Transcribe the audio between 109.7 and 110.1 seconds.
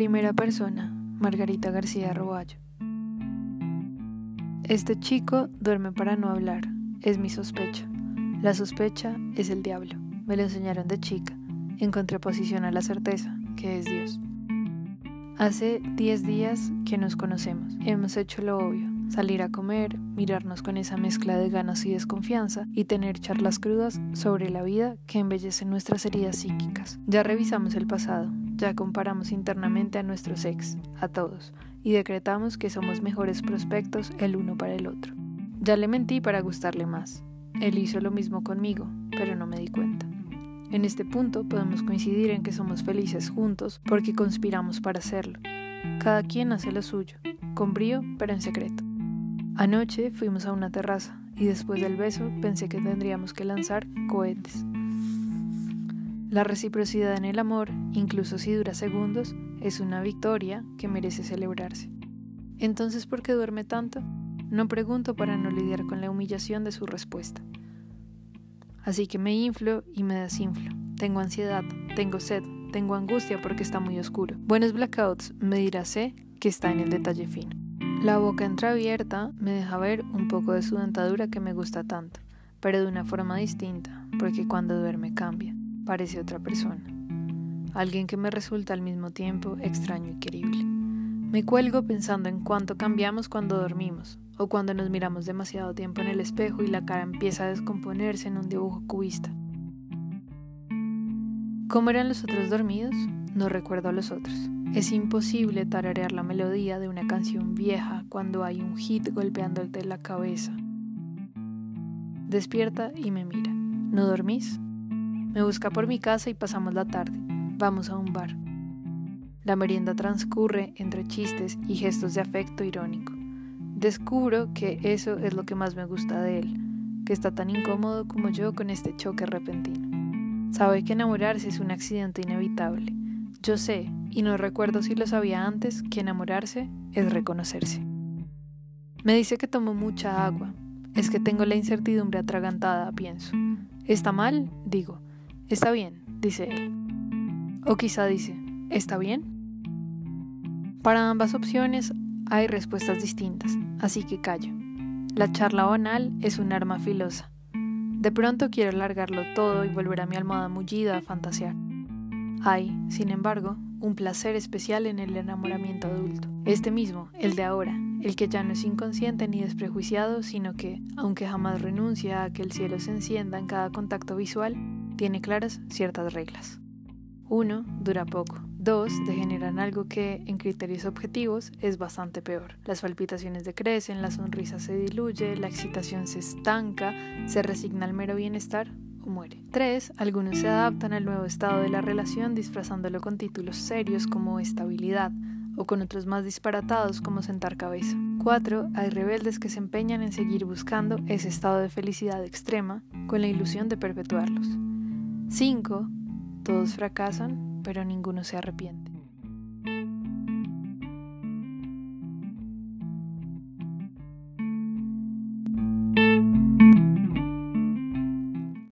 la